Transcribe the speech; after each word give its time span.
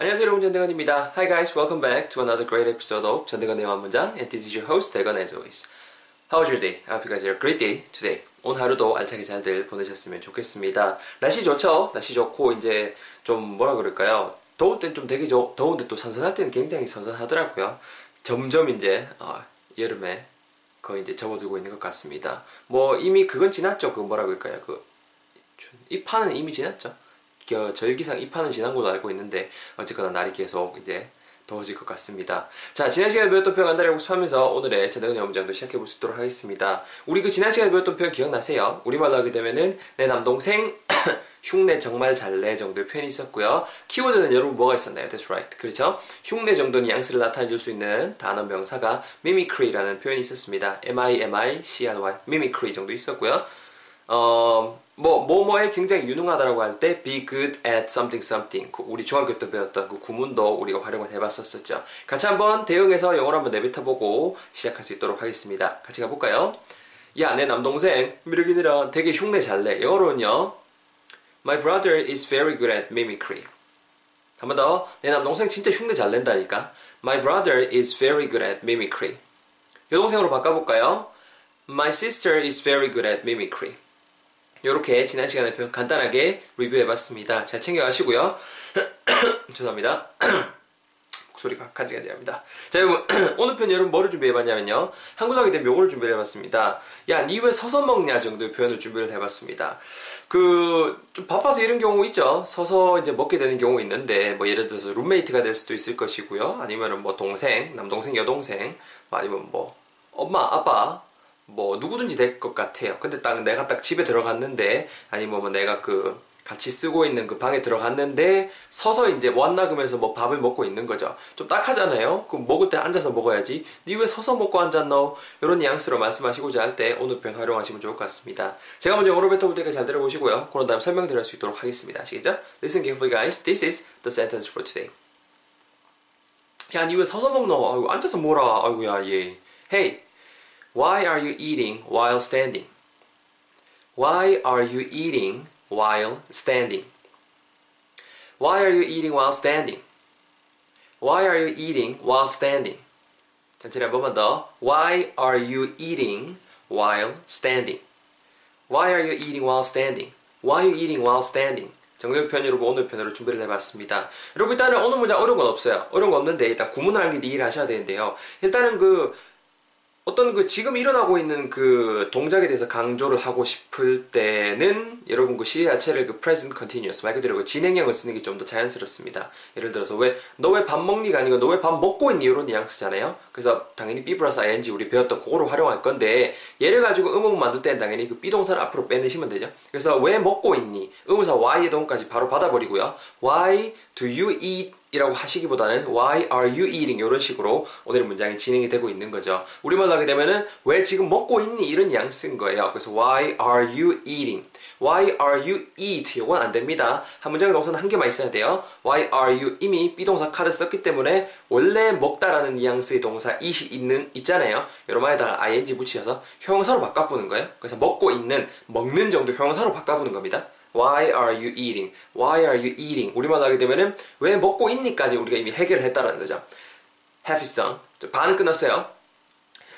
안녕하세요 0.00 0.26
여러분 0.26 0.40
전대건입니다. 0.42 1.12
Hi 1.16 1.26
guys, 1.26 1.58
welcome 1.58 1.80
back 1.80 2.08
to 2.10 2.22
another 2.22 2.46
great 2.46 2.70
episode 2.70 3.04
of 3.04 3.26
전대건의 3.26 3.64
완문장 3.64 4.14
and 4.14 4.28
this 4.28 4.46
is 4.46 4.56
your 4.56 4.70
host 4.72 4.92
대건 4.92 5.18
as 5.18 5.34
always. 5.34 5.66
How 6.30 6.38
was 6.38 6.46
your 6.54 6.60
day? 6.60 6.84
I 6.86 6.94
hope 6.94 7.02
you 7.02 7.10
guys 7.10 7.26
had 7.26 7.34
a 7.34 7.40
great 7.40 7.58
day 7.58 7.82
today. 7.90 8.22
오늘 8.44 8.62
하루도 8.62 8.96
알차게 8.96 9.24
잘들 9.24 9.66
보내셨으면 9.66 10.20
좋겠습니다. 10.20 10.98
날씨 11.18 11.42
좋죠? 11.42 11.90
날씨 11.92 12.14
좋고 12.14 12.52
이제 12.52 12.94
좀 13.24 13.42
뭐라 13.56 13.74
그럴까요? 13.74 14.36
더울 14.56 14.78
땐 14.78 14.94
좀 14.94 15.08
되게 15.08 15.26
조, 15.26 15.52
더운데 15.56 15.88
또 15.88 15.96
선선할 15.96 16.32
때는 16.32 16.52
굉장히 16.52 16.86
선선하더라고요. 16.86 17.80
점점 18.22 18.68
이제 18.68 19.08
어, 19.18 19.42
여름에 19.76 20.26
거의 20.80 21.02
이제 21.02 21.16
접어들고 21.16 21.56
있는 21.56 21.72
것 21.72 21.80
같습니다. 21.80 22.44
뭐 22.68 22.96
이미 22.96 23.26
그건 23.26 23.50
지났죠. 23.50 23.94
그 23.94 23.98
뭐라 23.98 24.26
그럴까요? 24.26 24.60
그 24.64 24.80
입하는 25.88 26.36
이미 26.36 26.52
지났죠. 26.52 26.94
그 27.48 27.72
절기상 27.74 28.20
입하는 28.20 28.50
지난 28.50 28.74
걸로 28.74 28.88
알고 28.88 29.10
있는데 29.10 29.50
어쨌거나 29.76 30.10
날이 30.10 30.32
계속 30.32 30.76
이제 30.78 31.08
더워질 31.46 31.74
것 31.76 31.86
같습니다. 31.86 32.46
자, 32.74 32.90
지난 32.90 33.08
시간에 33.08 33.30
배웠던 33.30 33.54
표현 33.54 33.68
간단히 33.68 33.88
복습하면서 33.90 34.50
오늘의 34.52 34.90
제대로 34.90 35.16
영문장도 35.16 35.52
시작해 35.54 35.78
볼 35.78 35.86
수 35.86 35.96
있도록 35.96 36.18
하겠습니다. 36.18 36.84
우리 37.06 37.22
그 37.22 37.30
지난 37.30 37.50
시간에 37.50 37.70
배웠던 37.70 37.96
표현 37.96 38.12
기억나세요? 38.12 38.82
우리말로 38.84 39.14
하게 39.16 39.32
되면은 39.32 39.78
내 39.96 40.06
남동생 40.06 40.76
흉내 41.42 41.78
정말 41.78 42.14
잘내 42.14 42.54
정도의 42.56 42.86
표현이 42.86 43.08
있었고요. 43.08 43.66
키워드는 43.86 44.34
여러분 44.34 44.58
뭐가 44.58 44.74
있었나요? 44.74 45.08
That's 45.08 45.24
right. 45.30 45.56
그렇죠? 45.56 45.98
흉내 46.24 46.54
정도 46.54 46.80
뉘앙스를 46.80 47.18
나타내 47.18 47.48
줄 47.48 47.58
수 47.58 47.70
있는 47.70 48.14
단어 48.18 48.42
명사가 48.42 49.02
mimicry라는 49.24 50.00
표현이 50.00 50.20
있었습니다. 50.20 50.82
M-I-M-I-C-R-Y 50.84 52.14
mimicry 52.28 52.74
정도 52.74 52.92
있었고요. 52.92 53.46
어, 54.08 54.80
뭐, 54.96 55.24
뭐뭐에 55.26 55.70
굉장히 55.70 56.08
유능하다라고 56.08 56.60
할 56.62 56.80
때 56.80 57.02
be 57.02 57.24
good 57.26 57.60
at 57.64 57.84
something 57.88 58.24
something. 58.24 58.72
우리 58.78 59.04
중학교 59.04 59.38
때 59.38 59.48
배웠던 59.50 59.88
그 59.88 60.00
구문도 60.00 60.54
우리가 60.54 60.82
활용을 60.82 61.12
해봤었었죠. 61.12 61.82
같이 62.06 62.26
한번 62.26 62.64
대응해서 62.64 63.16
영어로 63.16 63.36
한번 63.36 63.52
내뱉어보고 63.52 64.36
시작할 64.52 64.82
수 64.82 64.94
있도록 64.94 65.22
하겠습니다. 65.22 65.78
같이 65.84 66.00
가볼까요? 66.00 66.56
야, 67.20 67.34
내 67.34 67.46
남동생, 67.46 68.18
미르기니라 68.24 68.90
되게 68.90 69.12
흉내 69.12 69.40
잘 69.40 69.62
내. 69.62 69.80
영어로는요. 69.82 70.54
My 71.44 71.60
brother 71.60 71.96
is 71.96 72.26
very 72.28 72.56
good 72.56 72.72
at 72.72 72.88
mimicry. 72.90 73.44
한 74.40 74.48
번 74.48 74.56
더. 74.56 74.88
내 75.02 75.10
남동생 75.10 75.48
진짜 75.48 75.70
흉내 75.70 75.94
잘 75.94 76.10
낸다니까. 76.10 76.72
My 77.02 77.20
brother 77.20 77.60
is 77.72 77.96
very 77.96 78.28
good 78.28 78.42
at 78.44 78.60
mimicry. 78.62 79.16
여동생으로 79.92 80.30
바꿔볼까요? 80.30 81.10
My 81.68 81.88
sister 81.90 82.40
is 82.40 82.62
very 82.62 82.90
good 82.90 83.06
at 83.06 83.20
mimicry. 83.22 83.76
이렇게 84.62 85.06
지난 85.06 85.28
시간에 85.28 85.52
간단하게 85.52 86.42
리뷰해봤습니다. 86.56 87.44
잘 87.44 87.60
챙겨가시고요. 87.60 88.36
죄송합니다. 89.54 90.08
목소리가 91.38 91.70
간지간지합니다. 91.72 92.42
자, 92.68 92.80
여러분 92.80 93.04
오늘 93.38 93.54
편 93.54 93.70
여러분 93.70 93.92
뭐를 93.92 94.10
준비해봤냐면요. 94.10 94.90
한국어 95.14 95.40
하게 95.40 95.52
된 95.52 95.64
요거를 95.64 95.88
준비해봤습니다. 95.88 96.80
야, 97.10 97.22
니 97.22 97.38
왜 97.38 97.52
서서 97.52 97.82
먹냐 97.86 98.18
정도의 98.18 98.50
표현을 98.50 98.80
준비를 98.80 99.12
해봤습니다. 99.12 99.78
그 100.28 100.98
좀 101.12 101.26
바빠서 101.28 101.62
이런 101.62 101.78
경우 101.78 102.04
있죠. 102.06 102.44
서서 102.46 102.98
이제 103.00 103.12
먹게 103.12 103.38
되는 103.38 103.56
경우 103.58 103.80
있는데 103.80 104.34
뭐 104.34 104.48
예를 104.48 104.66
들어서 104.66 104.92
룸메이트가 104.92 105.42
될 105.44 105.54
수도 105.54 105.74
있을 105.74 105.96
것이고요. 105.96 106.58
아니면은 106.60 107.02
뭐 107.02 107.14
동생, 107.14 107.74
남동생, 107.76 108.16
여동생, 108.16 108.76
뭐 109.08 109.18
아니면 109.20 109.48
뭐 109.52 109.76
엄마, 110.12 110.40
아빠 110.40 111.02
뭐 111.50 111.76
누구든지 111.78 112.16
될 112.16 112.38
것 112.38 112.54
같아요. 112.54 112.98
근데 113.00 113.20
딱 113.22 113.42
내가 113.42 113.66
딱 113.66 113.82
집에 113.82 114.04
들어갔는데 114.04 114.88
아니면 115.10 115.40
뭐 115.40 115.50
내가 115.50 115.80
그 115.80 116.20
같이 116.44 116.70
쓰고 116.70 117.04
있는 117.04 117.26
그 117.26 117.36
방에 117.38 117.60
들어갔는데 117.60 118.50
서서 118.70 119.08
이제 119.10 119.28
완나그면서 119.28 119.96
뭐 119.98 120.14
밥을 120.14 120.38
먹고 120.38 120.64
있는 120.64 120.86
거죠. 120.86 121.14
좀 121.36 121.46
딱하잖아요. 121.48 122.26
그럼 122.28 122.46
먹을 122.46 122.68
때 122.70 122.76
앉아서 122.78 123.10
먹어야지. 123.10 123.64
니 123.86 123.96
왜 123.96 124.06
서서 124.06 124.34
먹고 124.36 124.58
앉았노? 124.60 125.16
이런 125.42 125.58
뉘앙스로 125.58 125.98
말씀하시고자 125.98 126.62
할 126.62 126.76
때 126.76 126.92
오늘 127.00 127.20
표현 127.20 127.36
활용하시면 127.36 127.80
좋을 127.80 127.96
것 127.96 128.04
같습니다. 128.04 128.56
제가 128.78 128.96
먼저 128.96 129.10
영어로 129.10 129.28
뱉어볼 129.30 129.54
테니까 129.54 129.72
잘 129.72 129.84
들어보시고요. 129.84 130.48
그런 130.52 130.66
다음 130.66 130.80
설명드릴 130.80 131.22
수 131.24 131.36
있도록 131.36 131.58
하겠습니다. 131.62 132.02
아시겠죠? 132.02 132.38
Listen 132.62 132.82
carefully 132.84 133.10
guys. 133.10 133.40
This 133.42 133.64
is 133.64 133.84
the 134.02 134.10
sentence 134.12 134.48
for 134.50 134.64
today. 134.64 134.90
야, 136.76 136.86
니 136.86 136.96
왜 136.96 137.04
서서 137.04 137.30
먹노? 137.30 137.54
아이고, 137.72 137.90
앉아서 137.90 138.18
뭐라. 138.18 138.62
아이고야, 138.64 139.06
얘. 139.06 139.38
Hey, 139.72 140.00
why 140.73 141.05
are 141.05 141.19
you 141.19 141.35
eating 141.37 141.83
while 141.87 142.19
standing? 142.19 142.65
Why 143.95 144.41
are 144.43 144.63
you 144.63 144.87
eating 144.91 145.47
while 145.69 146.21
standing? 146.31 146.85
Why 148.39 148.63
are 148.63 148.69
you 148.69 148.81
eating 148.81 149.13
while 149.13 149.31
standing? 149.31 149.79
Why 150.99 151.27
are 151.27 151.37
you 151.37 151.53
eating 151.55 151.99
while 152.01 152.27
standing? 152.27 152.79
천천히 153.59 153.83
한 153.83 153.91
번만 153.91 154.13
더. 154.13 154.49
Why 154.59 155.13
are 155.17 155.37
you 155.37 155.75
eating 155.77 156.37
while 156.69 157.15
standing? 157.27 157.81
Why 158.67 158.91
are 158.91 159.05
you 159.05 159.13
eating 159.13 159.43
while 159.43 159.63
standing? 159.63 160.11
Why 160.41 160.63
are 160.63 160.69
you 160.69 160.75
eating 160.75 161.01
while 161.01 161.21
standing? 161.21 161.71
정답 161.97 162.27
표현 162.27 162.45
여러분 162.45 162.67
오늘 162.67 162.87
편으로 162.87 163.13
준비를 163.13 163.39
해봤습니다. 163.41 164.09
여러분 164.35 164.53
일단은 164.53 164.83
오늘 164.83 164.97
문장 164.97 165.21
어려운 165.21 165.37
건 165.37 165.47
없어요. 165.47 165.87
어려운 165.91 166.11
건 166.11 166.21
없는데 166.21 166.47
일단 166.47 166.69
구문을 166.71 167.21
게 167.21 167.27
이해를 167.27 167.45
하셔야 167.45 167.65
되는데요. 167.65 168.15
일단은 168.41 168.77
그 168.77 169.17
어떤 170.08 170.32
그 170.32 170.46
지금 170.46 170.78
일어나고 170.78 171.18
있는 171.18 171.50
그 171.50 172.08
동작에 172.10 172.46
대해서 172.46 172.66
강조를 172.66 173.18
하고 173.18 173.44
싶을 173.44 174.06
때는 174.06 175.00
여러분 175.10 175.36
그 175.36 175.44
시제 175.44 175.64
자체를 175.66 176.06
그 176.06 176.18
present 176.18 176.56
continuous 176.56 177.04
말 177.04 177.12
그대로 177.12 177.36
그 177.36 177.44
진행형을 177.44 177.92
쓰는 177.92 178.14
게 178.14 178.22
좀 178.22 178.38
더 178.38 178.44
자연스럽습니다. 178.46 179.30
예를 179.58 179.70
들어서 179.70 179.96
왜 179.96 180.14
너 180.38 180.52
왜 180.52 180.64
밥 180.64 180.82
먹니가 180.82 181.18
아니고 181.18 181.38
너 181.38 181.48
왜 181.52 181.60
밥 181.60 181.78
먹고 181.78 182.10
있니 182.12 182.24
이런 182.24 182.46
뉘앙스잖아요. 182.46 183.16
그래서 183.32 183.66
당연히 183.76 184.02
be 184.02 184.16
플러스 184.16 184.40
ing 184.40 184.72
우리 184.72 184.88
배웠던 184.88 185.20
그거로 185.20 185.46
활용할 185.46 185.82
건데 185.82 186.34
얘를 186.62 186.80
가지고 186.80 187.10
의문 187.10 187.38
만들 187.38 187.60
때는 187.60 187.78
당연히 187.78 188.08
그 188.08 188.14
비동사를 188.16 188.58
앞으로 188.62 188.88
빼내시면 188.88 189.28
되죠. 189.28 189.50
그래서 189.70 189.98
왜 189.98 190.18
먹고 190.18 190.54
있니? 190.54 190.90
의문사 191.06 191.34
why의 191.34 191.68
동까지 191.68 192.08
바로 192.08 192.28
받아버리고요. 192.28 192.94
Why 193.22 193.74
do 193.94 194.06
you 194.06 194.38
eat 194.40 194.72
이라고 194.90 195.12
하시기보다는 195.12 195.86
why 195.86 196.28
are 196.32 196.48
you 196.48 196.66
eating 196.66 196.98
이런 196.98 197.20
식으로 197.20 197.66
오늘 197.84 198.04
문장이 198.04 198.36
진행이 198.36 198.68
되고 198.68 198.88
있는 198.88 199.10
거죠. 199.10 199.44
우리말로 199.62 199.92
하게 199.92 200.06
되면은 200.06 200.46
왜 200.64 200.82
지금 200.82 201.08
먹고 201.08 201.40
있니 201.40 201.68
이런 201.68 201.92
양쓰인 201.92 202.38
거예요. 202.38 202.70
그래서 202.72 202.90
why 202.90 203.36
are 203.40 203.66
you 203.66 204.00
eating? 204.06 204.46
Why 204.80 205.16
are 205.20 205.40
you 205.40 205.66
eat? 205.76 206.18
이건 206.18 206.40
안 206.40 206.52
됩니다. 206.52 207.02
한 207.20 207.32
문장의 207.32 207.52
동사는 207.52 207.78
한 207.78 207.88
개만 207.88 208.08
있어야 208.08 208.30
돼요. 208.30 208.64
Why 208.84 209.10
are 209.12 209.34
you 209.34 209.56
이미 209.60 209.94
비동사 209.94 210.30
카드 210.30 210.50
썼기 210.50 210.82
때문에 210.82 211.30
원래 211.48 211.92
먹다라는 211.92 212.54
뉘앙스의 212.54 213.00
동사 213.00 213.32
it이 213.42 213.68
있는 213.70 214.08
있잖아요. 214.14 214.64
여러 214.88 215.00
말에다가 215.00 215.42
ing 215.42 215.76
붙이셔서 215.76 216.22
형용사로 216.40 216.80
바꿔보는 216.80 217.28
거예요. 217.28 217.48
그래서 217.58 217.76
먹고 217.76 218.10
있는 218.10 218.48
먹는 218.66 219.10
정도 219.10 219.32
형용사로 219.32 219.72
바꿔보는 219.72 220.12
겁니다. 220.12 220.46
Why 220.74 221.06
are 221.06 221.34
you 221.34 221.52
eating? 221.56 221.92
Why 222.14 222.40
are 222.40 222.56
you 222.58 222.74
eating? 222.76 223.12
우리말 223.16 223.42
하게 223.42 223.58
되면은 223.58 223.96
왜 224.20 224.36
먹고 224.36 224.68
있니까지 224.70 225.16
우리가 225.16 225.36
이미 225.36 225.50
해결을 225.52 225.82
했다라는 225.82 226.18
거죠. 226.18 226.42
Have 227.26 227.40
is 227.40 227.54
done. 227.54 227.76
반은 228.12 228.36
끝났어요. 228.36 228.86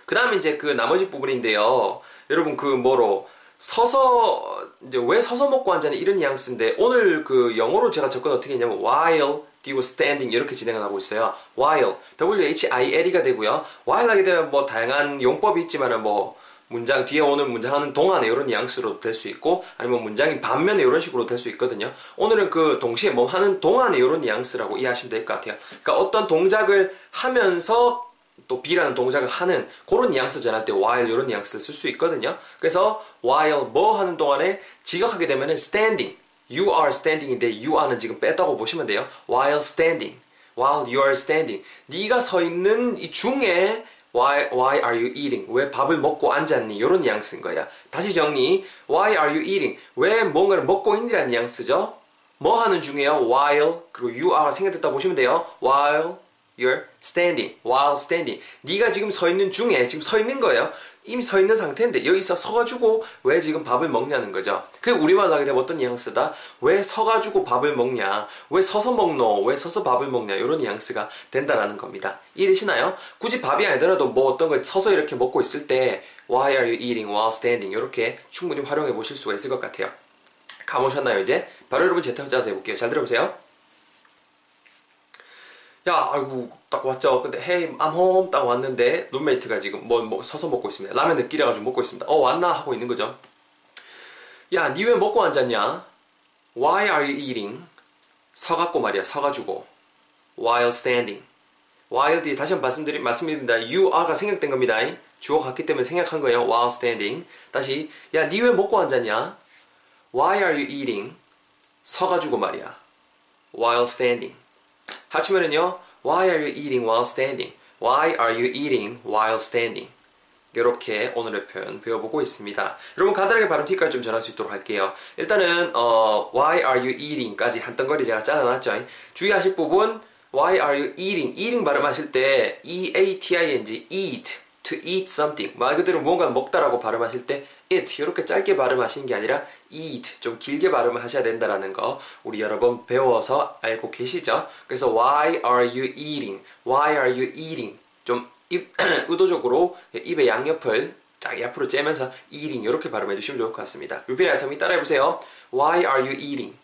그 0.06 0.15
다음에 0.15 0.37
이제 0.37 0.56
그 0.56 0.67
나머지 0.67 1.09
부분인데요. 1.09 2.00
여러분 2.31 2.56
그 2.56 2.67
뭐로 2.67 3.29
서서 3.59 4.67
이제 4.87 4.99
왜 5.06 5.21
서서 5.21 5.49
먹고 5.49 5.73
앉아는 5.75 5.97
이런 5.97 6.17
뉘앙스인데 6.17 6.77
오늘 6.79 7.23
그 7.25 7.56
영어로 7.56 7.91
제가 7.91 8.09
접근 8.09 8.33
어떻게 8.33 8.55
했냐면 8.55 8.79
while 8.79 9.43
그리고 9.62 9.81
standing 9.81 10.34
이렇게 10.34 10.55
진행을 10.55 10.83
하고 10.83 10.99
있어요. 10.99 11.34
while 11.59 11.95
W-H-I-L이가 12.17 13.23
되고요. 13.23 13.65
while 13.87 14.09
하게 14.09 14.23
되면 14.23 14.50
뭐 14.50 14.65
다양한 14.65 15.21
용법이 15.21 15.61
있지만은 15.62 16.03
뭐 16.03 16.40
문장 16.70 17.04
뒤에 17.04 17.20
오는 17.20 17.50
문장 17.50 17.75
하는 17.75 17.92
동안에 17.92 18.28
이런 18.28 18.47
뉘앙스로 18.47 19.00
될수 19.00 19.26
있고 19.28 19.64
아니면 19.76 20.04
문장이 20.04 20.41
반면에 20.41 20.82
이런 20.82 21.00
식으로 21.00 21.26
될 21.26 21.36
수 21.36 21.48
있거든요. 21.50 21.92
오늘은 22.16 22.48
그 22.48 22.78
동시에 22.81 23.10
뭐 23.10 23.26
하는 23.26 23.58
동안에 23.60 23.97
이런 23.98 24.20
뉘앙스라고 24.20 24.76
이해하시면 24.78 25.10
될 25.10 25.25
것 25.25 25.34
같아요. 25.34 25.56
그러니까 25.82 25.96
어떤 25.96 26.26
동작을 26.28 26.94
하면서 27.11 28.08
또 28.46 28.62
B라는 28.62 28.94
동작을 28.94 29.26
하는 29.26 29.69
그런 29.88 30.11
뉘앙스 30.11 30.40
전할 30.43 30.64
때 30.64 30.72
while 30.72 31.11
이런 31.12 31.26
뉘앙스를 31.26 31.61
쓸 31.61 31.75
수 31.75 31.88
있거든요. 31.88 32.38
그래서 32.61 33.05
while 33.25 33.64
뭐 33.73 33.99
하는 33.99 34.16
동안에 34.16 34.61
지각하게 34.84 35.26
되면은 35.26 35.55
standing 35.55 36.16
you 36.49 36.70
are 36.70 36.88
standing인데 36.88 37.49
you 37.66 37.76
are는 37.76 37.99
지금 37.99 38.20
뺐다고 38.20 38.56
보시면 38.56 38.87
돼요. 38.87 39.06
while 39.28 39.58
standing 39.58 40.20
while 40.56 40.84
you 40.84 40.99
are 41.00 41.12
standing 41.12 41.64
네가 41.87 42.20
서 42.20 42.40
있는 42.40 42.96
이 42.96 43.11
중에 43.11 43.84
Why, 44.12 44.49
why 44.53 44.79
are 44.79 44.97
you 44.97 45.12
eating? 45.15 45.47
왜 45.49 45.71
밥을 45.71 45.99
먹고 45.99 46.33
앉았니? 46.33 46.77
이런 46.77 47.01
뉘앙스인 47.01 47.41
거야. 47.43 47.67
다시 47.91 48.12
정리. 48.12 48.65
Why 48.89 49.12
are 49.12 49.29
you 49.29 49.41
eating? 49.43 49.79
왜 49.97 50.25
뭔가를 50.25 50.65
먹고 50.65 50.97
있니라는 50.97 51.31
뉘앙스죠. 51.31 51.97
뭐 52.39 52.61
하는 52.62 52.81
중이에요? 52.81 53.29
While 53.31 53.75
그리고 53.93 54.09
you 54.09 54.37
are 54.37 54.53
생략됐다 54.53 54.91
보시면 54.91 55.15
돼요. 55.15 55.47
While 55.62 56.17
you're 56.59 56.85
standing. 57.03 57.57
While 57.65 57.93
standing. 57.93 58.43
네가 58.62 58.91
지금 58.91 59.11
서 59.11 59.29
있는 59.29 59.51
중에 59.51 59.87
지금 59.87 60.03
서 60.03 60.19
있는 60.19 60.41
거예요. 60.41 60.73
이미 61.11 61.23
서 61.23 61.41
있는 61.41 61.57
상태인데 61.57 62.05
여기서 62.05 62.37
서가지고 62.37 63.05
왜 63.25 63.41
지금 63.41 63.65
밥을 63.65 63.89
먹냐는 63.89 64.31
거죠. 64.31 64.62
그 64.81 64.93
우리말로 64.93 65.35
하게 65.35 65.45
되면 65.45 65.61
어떤 65.61 65.79
뉘앙스다? 65.79 66.33
왜 66.61 66.83
서가지고 66.83 67.45
밥을 67.45 67.75
먹냐? 67.75 68.29
왜 68.51 68.62
서서 68.62 68.93
먹노? 68.93 69.43
왜 69.45 69.57
서서 69.57 69.83
밥을 69.83 70.09
먹냐? 70.09 70.37
이런 70.37 70.59
뉘앙스가 70.59 71.09
된다라는 71.31 71.77
겁니다. 71.77 72.21
이해되시나요? 72.37 72.97
굳이 73.19 73.41
밥이 73.41 73.67
아니더라도 73.67 74.07
뭐 74.09 74.33
어떤 74.33 74.49
걸 74.49 74.65
서서 74.65 74.93
이렇게 74.93 75.17
먹고 75.17 75.41
있을 75.41 75.67
때 75.67 76.03
Why 76.31 76.53
are 76.53 76.65
you 76.65 76.75
eating 76.75 77.11
while 77.11 77.29
standing? 77.29 77.77
이렇게 77.77 78.21
충분히 78.31 78.61
활용해 78.61 78.93
보실 78.95 79.17
수가 79.17 79.35
있을 79.35 79.51
것 79.51 79.61
같아요. 79.61 79.91
감오셨나요 80.67 81.19
이제? 81.19 81.49
바로 81.69 81.85
여러분 81.85 82.03
제타 82.03 82.29
짜서 82.29 82.51
해볼게요. 82.51 82.77
잘 82.77 82.89
들어보세요. 82.89 83.50
야, 85.90 86.08
아이고, 86.12 86.48
딱 86.69 86.87
왔죠. 86.87 87.20
근데, 87.20 87.38
hey, 87.38 87.76
I'm 87.78 87.92
home. 87.94 88.31
딱 88.31 88.46
왔는데, 88.46 89.08
룸메이트가 89.10 89.58
지금 89.58 89.87
뭐, 89.88 90.00
뭐, 90.02 90.22
서서 90.22 90.48
먹고 90.48 90.69
있습니다. 90.69 90.94
라면 90.94 91.16
느끼래가지고 91.16 91.64
먹고 91.64 91.81
있습니다. 91.82 92.06
어, 92.06 92.16
왔나? 92.16 92.52
하고 92.52 92.72
있는 92.75 92.87
거죠. 92.87 93.19
야, 94.54 94.69
니 94.72 94.84
왜 94.84 94.94
먹고 94.94 95.22
앉았냐? 95.25 95.84
Why 96.56 96.84
are 96.84 97.04
you 97.04 97.16
eating? 97.19 97.64
서갖고 98.32 98.81
말이야, 98.81 99.02
서가지고. 99.02 99.66
While 100.38 100.69
standing. 100.69 101.25
while 101.92 102.22
뒤에 102.22 102.37
다시 102.37 102.52
한번 102.52 102.69
말씀드립니다. 102.69 103.54
you 103.54 103.87
are가 103.92 104.14
생략된 104.14 104.48
겁니다. 104.50 104.78
주어 105.19 105.38
같기 105.40 105.66
때문에 105.66 105.84
생략한 105.84 106.20
거예요. 106.20 106.42
while 106.44 106.69
standing. 106.69 107.26
다시, 107.50 107.90
야, 108.14 108.26
니 108.28 108.40
왜 108.42 108.50
먹고 108.52 108.78
앉았냐? 108.78 109.37
Why 110.14 110.37
are 110.38 110.52
you 110.54 110.66
eating? 110.70 111.16
서가지고 111.82 112.38
말이야. 112.38 112.76
While 113.56 113.82
standing. 113.82 114.37
합치면은요. 115.11 115.79
Why 116.05 116.29
are 116.29 116.41
you 116.41 116.49
eating 116.49 116.85
while 116.87 117.05
standing? 117.05 117.53
Why 117.81 118.15
are 118.19 118.33
you 118.33 118.47
eating 118.47 119.01
while 119.05 119.35
standing? 119.35 119.91
이렇게 120.55 121.12
오늘의 121.15 121.47
표현 121.47 121.81
배워보고 121.81 122.21
있습니다. 122.23 122.77
여러분 122.99 123.15
간단하게 123.15 123.49
발음 123.49 123.65
팁까지 123.67 123.93
좀 123.93 124.03
전할 124.03 124.21
수 124.23 124.33
있도록 124.33 124.51
할게요. 124.51 124.93
일단은 125.17 125.71
어, 125.75 126.31
Why 126.35 126.59
are 126.59 126.79
you 126.81 126.91
eating까지 126.91 127.61
한 127.61 127.77
덩거리 127.77 128.05
제가 128.05 128.23
잘라놨죠. 128.23 128.85
주의하실 129.15 129.55
부분 129.55 130.01
Why 130.33 130.55
are 130.55 130.79
you 130.79 130.93
eating? 130.97 131.39
eating 131.39 131.65
발음하실 131.65 132.12
때 132.12 132.61
E-A-T-I-N-G 132.62 133.87
eat 133.91 134.39
to 134.70 134.78
eat 134.84 135.02
something 135.05 135.56
말 135.58 135.76
그대로 135.76 136.00
무언가를 136.00 136.32
먹다라고 136.32 136.78
발음하실 136.81 137.26
때 137.26 137.44
it 137.70 138.00
이렇게 138.02 138.25
짧게 138.25 138.56
발음하시는 138.56 139.06
게 139.06 139.14
아니라 139.14 139.43
eat 139.70 140.20
좀 140.20 140.38
길게 140.38 140.70
발음을 140.70 141.02
하셔야 141.02 141.22
된다라는 141.22 141.72
거 141.72 142.00
우리 142.25 142.40
여러 142.40 142.58
번 142.58 142.87
배워서 142.87 143.58
알고 143.62 143.90
계시죠? 143.90 144.46
그래서 144.67 144.88
why 144.88 145.40
are 145.44 145.67
you 145.69 145.84
eating? 145.96 146.43
why 146.67 146.93
are 146.93 147.11
you 147.11 147.32
eating? 147.34 147.78
좀 148.05 148.28
입, 148.49 148.72
의도적으로 149.08 149.76
입의 149.93 150.26
양옆을 150.28 150.94
쫙 151.20 151.38
옆으로 151.40 151.69
째면서 151.69 152.11
eating 152.31 152.66
이렇게 152.66 152.90
발음해 152.90 153.14
주시면 153.16 153.38
좋을 153.38 153.52
것 153.52 153.58
같습니다. 153.62 154.02
after 154.08 154.46
me 154.49 154.56
따라해 154.58 154.78
보세요. 154.78 155.20
why 155.52 155.78
are 155.81 156.00
you 156.00 156.12
eating? 156.12 156.56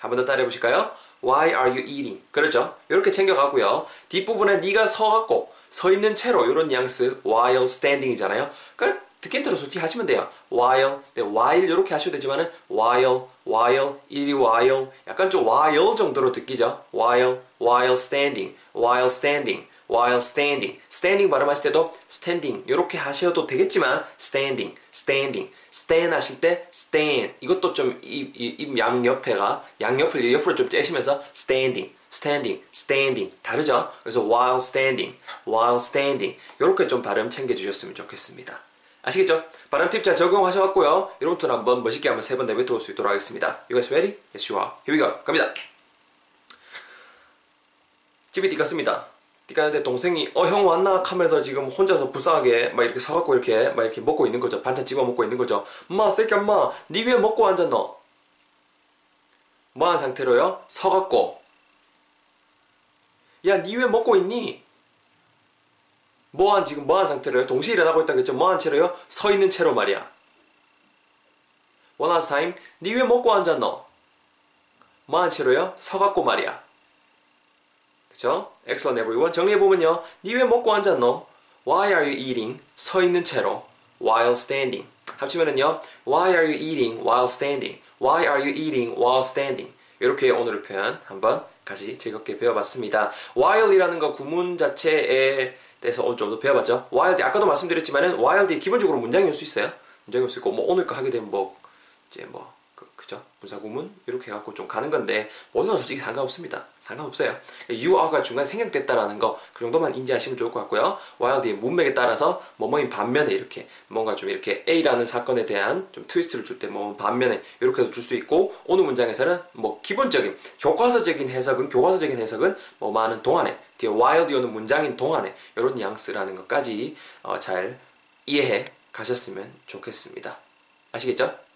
한 0.00 0.10
번 0.10 0.16
더 0.16 0.24
따라해 0.24 0.44
보실까요? 0.44 0.92
why 1.24 1.48
are 1.48 1.68
you 1.70 1.80
eating? 1.80 2.20
그렇죠? 2.30 2.76
이렇게 2.88 3.10
챙겨가고요. 3.10 3.86
뒷부분에 4.08 4.58
네가 4.58 4.86
서갖고 4.86 5.52
서 5.70 5.92
있는 5.92 6.14
채로 6.14 6.50
이런 6.50 6.68
뉘앙스 6.68 7.20
while 7.24 7.64
standing이잖아요. 7.64 8.50
그러니까 8.76 9.08
듣긴 9.20 9.42
들어 9.42 9.56
솔직히 9.56 9.80
하시면 9.80 10.06
돼요. 10.06 10.28
while, 10.52 10.98
네, 11.14 11.22
while 11.22 11.66
이렇게 11.66 11.94
하셔도 11.94 12.12
되지만은 12.12 12.50
while, 12.70 13.22
while, 13.46 13.94
이리 14.08 14.32
while 14.32 14.88
약간 15.06 15.28
좀 15.28 15.46
while 15.46 15.96
정도로 15.96 16.32
듣기죠. 16.32 16.84
while, 16.94 17.40
while 17.60 17.94
standing, 17.94 18.56
while 18.74 19.06
standing, 19.06 19.66
while 19.90 20.18
standing. 20.18 20.78
standing 20.90 21.30
발음하실 21.30 21.64
때도 21.64 21.92
standing 22.08 22.64
이렇게 22.68 22.96
하셔도 22.96 23.46
되겠지만 23.46 24.04
standing, 24.20 24.78
standing, 24.92 25.50
stand 25.72 26.14
하실 26.14 26.40
때 26.40 26.68
stand 26.72 27.34
이것도 27.40 27.72
좀입 27.72 28.78
양옆에가 28.78 29.64
양옆을 29.80 30.32
옆으로 30.32 30.54
좀 30.54 30.68
째시면서 30.68 31.22
standing 31.34 31.97
standing, 32.12 32.64
standing 32.72 33.36
다르죠? 33.42 33.92
그래서 34.02 34.20
while 34.22 34.56
standing, 34.56 35.18
while 35.46 35.76
standing 35.76 36.38
이렇게 36.58 36.86
좀 36.86 37.02
발음 37.02 37.30
챙겨주셨으면 37.30 37.94
좋겠습니다. 37.94 38.58
아시겠죠? 39.02 39.44
발음 39.70 39.88
팁 39.90 40.02
잘 40.02 40.16
적용하셔갖고요. 40.16 41.12
여러분들 41.20 41.50
한번 41.50 41.82
멋있게 41.82 42.08
한번 42.08 42.22
세 42.22 42.36
번 42.36 42.46
내뱉어 42.46 42.78
수 42.78 42.90
있도록 42.92 43.10
하겠습니다. 43.10 43.60
You 43.70 43.80
guys 43.80 43.92
ready? 43.92 44.18
Yes, 44.34 44.52
you 44.52 44.60
are. 44.62 44.74
Here 44.86 44.92
we 44.92 44.98
go. 44.98 45.22
갑니다. 45.24 45.52
집이 48.32 48.48
띠갔습니다. 48.50 49.06
띠갔는데 49.46 49.82
동생이 49.82 50.30
어 50.34 50.46
형 50.46 50.66
왔나 50.66 51.02
하면서 51.06 51.40
지금 51.40 51.68
혼자서 51.68 52.10
불쌍하게 52.10 52.70
막 52.70 52.82
이렇게 52.84 53.00
사갖고 53.00 53.32
이렇게 53.34 53.70
막 53.70 53.82
이렇게 53.84 54.00
먹고 54.02 54.26
있는 54.26 54.40
거죠. 54.40 54.60
반찬 54.62 54.84
집어 54.84 55.04
먹고 55.04 55.24
있는 55.24 55.38
거죠. 55.38 55.64
엄마 55.90 56.10
새끼 56.10 56.34
엄마 56.34 56.70
니 56.90 57.02
위에 57.04 57.14
먹고 57.16 57.46
앉았노? 57.46 57.96
뭐한 59.72 59.98
상태로요? 59.98 60.64
서갖고 60.68 61.37
야, 63.46 63.56
니 63.58 63.76
왜 63.76 63.86
먹고 63.86 64.16
있니? 64.16 64.62
뭐한 66.32 66.64
지금 66.64 66.86
뭐한 66.86 67.06
상태로요? 67.06 67.46
동시에 67.46 67.74
일어나고 67.74 68.02
있다 68.02 68.12
그랬죠? 68.12 68.32
뭐한 68.34 68.58
채로요? 68.58 68.96
서 69.08 69.30
있는 69.30 69.48
채로 69.48 69.74
말이야. 69.74 70.10
One 71.98 72.12
last 72.12 72.28
time. 72.28 72.54
니 72.82 72.94
왜 72.94 73.02
먹고 73.02 73.32
앉았노? 73.32 73.84
뭐한 75.06 75.30
채로요? 75.30 75.74
서갖고 75.76 76.22
말이야. 76.22 76.62
그쵸? 78.10 78.52
Excellent 78.66 79.00
everyone. 79.00 79.32
정리해보면요. 79.32 80.02
니 80.24 80.34
왜 80.34 80.44
먹고 80.44 80.72
앉았노? 80.74 81.26
Why 81.66 81.88
are 81.88 82.04
you 82.06 82.16
eating? 82.16 82.60
서 82.76 83.02
있는 83.02 83.24
채로. 83.24 83.66
While 84.00 84.32
standing. 84.32 84.86
합치면은요. 85.16 85.80
Why 86.06 86.30
are 86.30 86.44
you 86.46 86.54
eating 86.54 87.00
while 87.02 87.24
standing? 87.24 87.80
Why 88.00 88.24
are 88.26 88.38
you 88.40 88.50
eating 88.54 88.92
while 88.96 89.22
standing? 89.22 89.72
이렇게 90.00 90.30
오늘의 90.30 90.62
표현 90.62 91.00
한번 91.04 91.44
같이 91.64 91.96
즐겁게 91.98 92.38
배워봤습니다. 92.38 93.12
while이라는 93.36 93.98
거 93.98 94.12
구문 94.12 94.56
자체에 94.56 95.56
대해서 95.80 96.02
좀더 96.16 96.38
배워봤죠. 96.38 96.88
while 96.92 97.22
아까도 97.22 97.46
말씀드렸지만은 97.46 98.18
while 98.18 98.58
기본적으로 98.58 98.98
문장이 98.98 99.26
올수 99.26 99.44
있어요. 99.44 99.70
문장이 100.06 100.24
올수 100.24 100.38
있고 100.40 100.52
뭐 100.52 100.64
오늘 100.66 100.86
거 100.86 100.94
하게 100.94 101.10
되면 101.10 101.30
뭐 101.30 101.56
이제 102.10 102.24
뭐 102.24 102.57
그죠? 102.98 103.22
분사 103.38 103.60
구문 103.60 103.94
이렇게 104.08 104.32
해갖고 104.32 104.52
좀 104.54 104.66
가는 104.66 104.90
건데 104.90 105.30
모든 105.52 105.68
건 105.68 105.78
솔직히 105.78 106.00
상관없습니다. 106.00 106.66
상관없어요. 106.80 107.36
you 107.70 107.96
are가 107.96 108.22
중간에 108.22 108.44
생략됐다라는 108.44 109.20
거 109.20 109.38
그 109.52 109.60
정도만 109.60 109.94
인지하시면 109.94 110.36
좋을 110.36 110.50
것 110.50 110.58
같고요. 110.60 110.98
while 111.20 111.40
뒤에 111.40 111.52
문맥에 111.54 111.94
따라서 111.94 112.42
뭐뭐인 112.56 112.90
반면에 112.90 113.32
이렇게 113.32 113.68
뭔가 113.86 114.16
좀 114.16 114.28
이렇게 114.28 114.64
A라는 114.68 115.06
사건에 115.06 115.46
대한 115.46 115.88
좀 115.92 116.04
트위스트를 116.08 116.44
줄 116.44 116.58
때 116.58 116.66
뭐 116.68 116.96
반면에 116.96 117.40
이렇게도 117.60 117.92
줄 117.92 118.02
수 118.02 118.14
있고 118.16 118.52
오늘 118.66 118.84
문장에서는 118.84 119.40
뭐 119.52 119.80
기본적인 119.80 120.36
교과서적인 120.60 121.28
해석은 121.28 121.68
교과서적인 121.68 122.18
해석은 122.18 122.56
뭐 122.80 122.90
많은 122.90 123.22
동안에 123.22 123.56
뒤에 123.78 123.90
while 123.90 124.34
오는 124.34 124.52
문장인 124.52 124.96
동안에 124.96 125.34
이런 125.56 125.74
뉘앙스라는 125.76 126.34
것까지 126.34 126.96
어, 127.22 127.38
잘 127.38 127.78
이해해 128.26 128.64
가셨으면 128.92 129.52
좋겠습니다. 129.66 130.36
아시겠죠? 130.92 131.47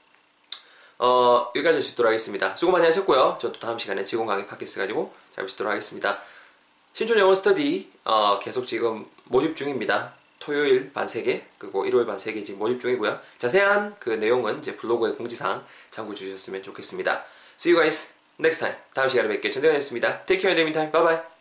어, 1.04 1.50
여기까지 1.56 1.80
있도록 1.90 2.11
하겠습니다. 2.11 2.54
수고 2.54 2.71
많이 2.71 2.87
하셨고요. 2.87 3.37
저도 3.40 3.59
다음 3.59 3.76
시간에 3.76 4.04
직원 4.04 4.28
강의 4.28 4.47
팟캐스트 4.47 4.78
가지고 4.78 5.12
잘 5.35 5.44
뵙도록 5.44 5.73
하겠습니다. 5.73 6.21
신촌 6.92 7.18
영어 7.18 7.35
스터디 7.35 7.90
어, 8.04 8.38
계속 8.38 8.66
지금 8.66 9.06
모집 9.25 9.56
중입니다. 9.56 10.14
토요일 10.38 10.92
반 10.92 11.06
3개, 11.06 11.42
그리고 11.59 11.85
일요일 11.87 12.06
반 12.06 12.16
3개 12.16 12.47
지금 12.47 12.61
모집 12.61 12.80
중이고요. 12.80 13.18
자세한 13.38 13.97
그 13.99 14.11
내용은 14.11 14.62
제 14.62 14.76
블로그에 14.76 15.12
공지사항 15.12 15.66
참고 15.90 16.14
주셨으면 16.14 16.62
좋겠습니다. 16.62 17.25
See 17.59 17.75
you 17.75 17.82
guys 17.82 18.12
next 18.38 18.61
time. 18.61 18.78
다음 18.94 19.09
시간에 19.09 19.28
뵙게 19.28 19.50
전대현이었습니다. 19.50 20.25
Take 20.26 20.40
care 20.40 20.50
in 20.50 20.56
the 20.56 20.62
meantime. 20.62 20.92
Bye 20.92 21.02
bye. 21.02 21.32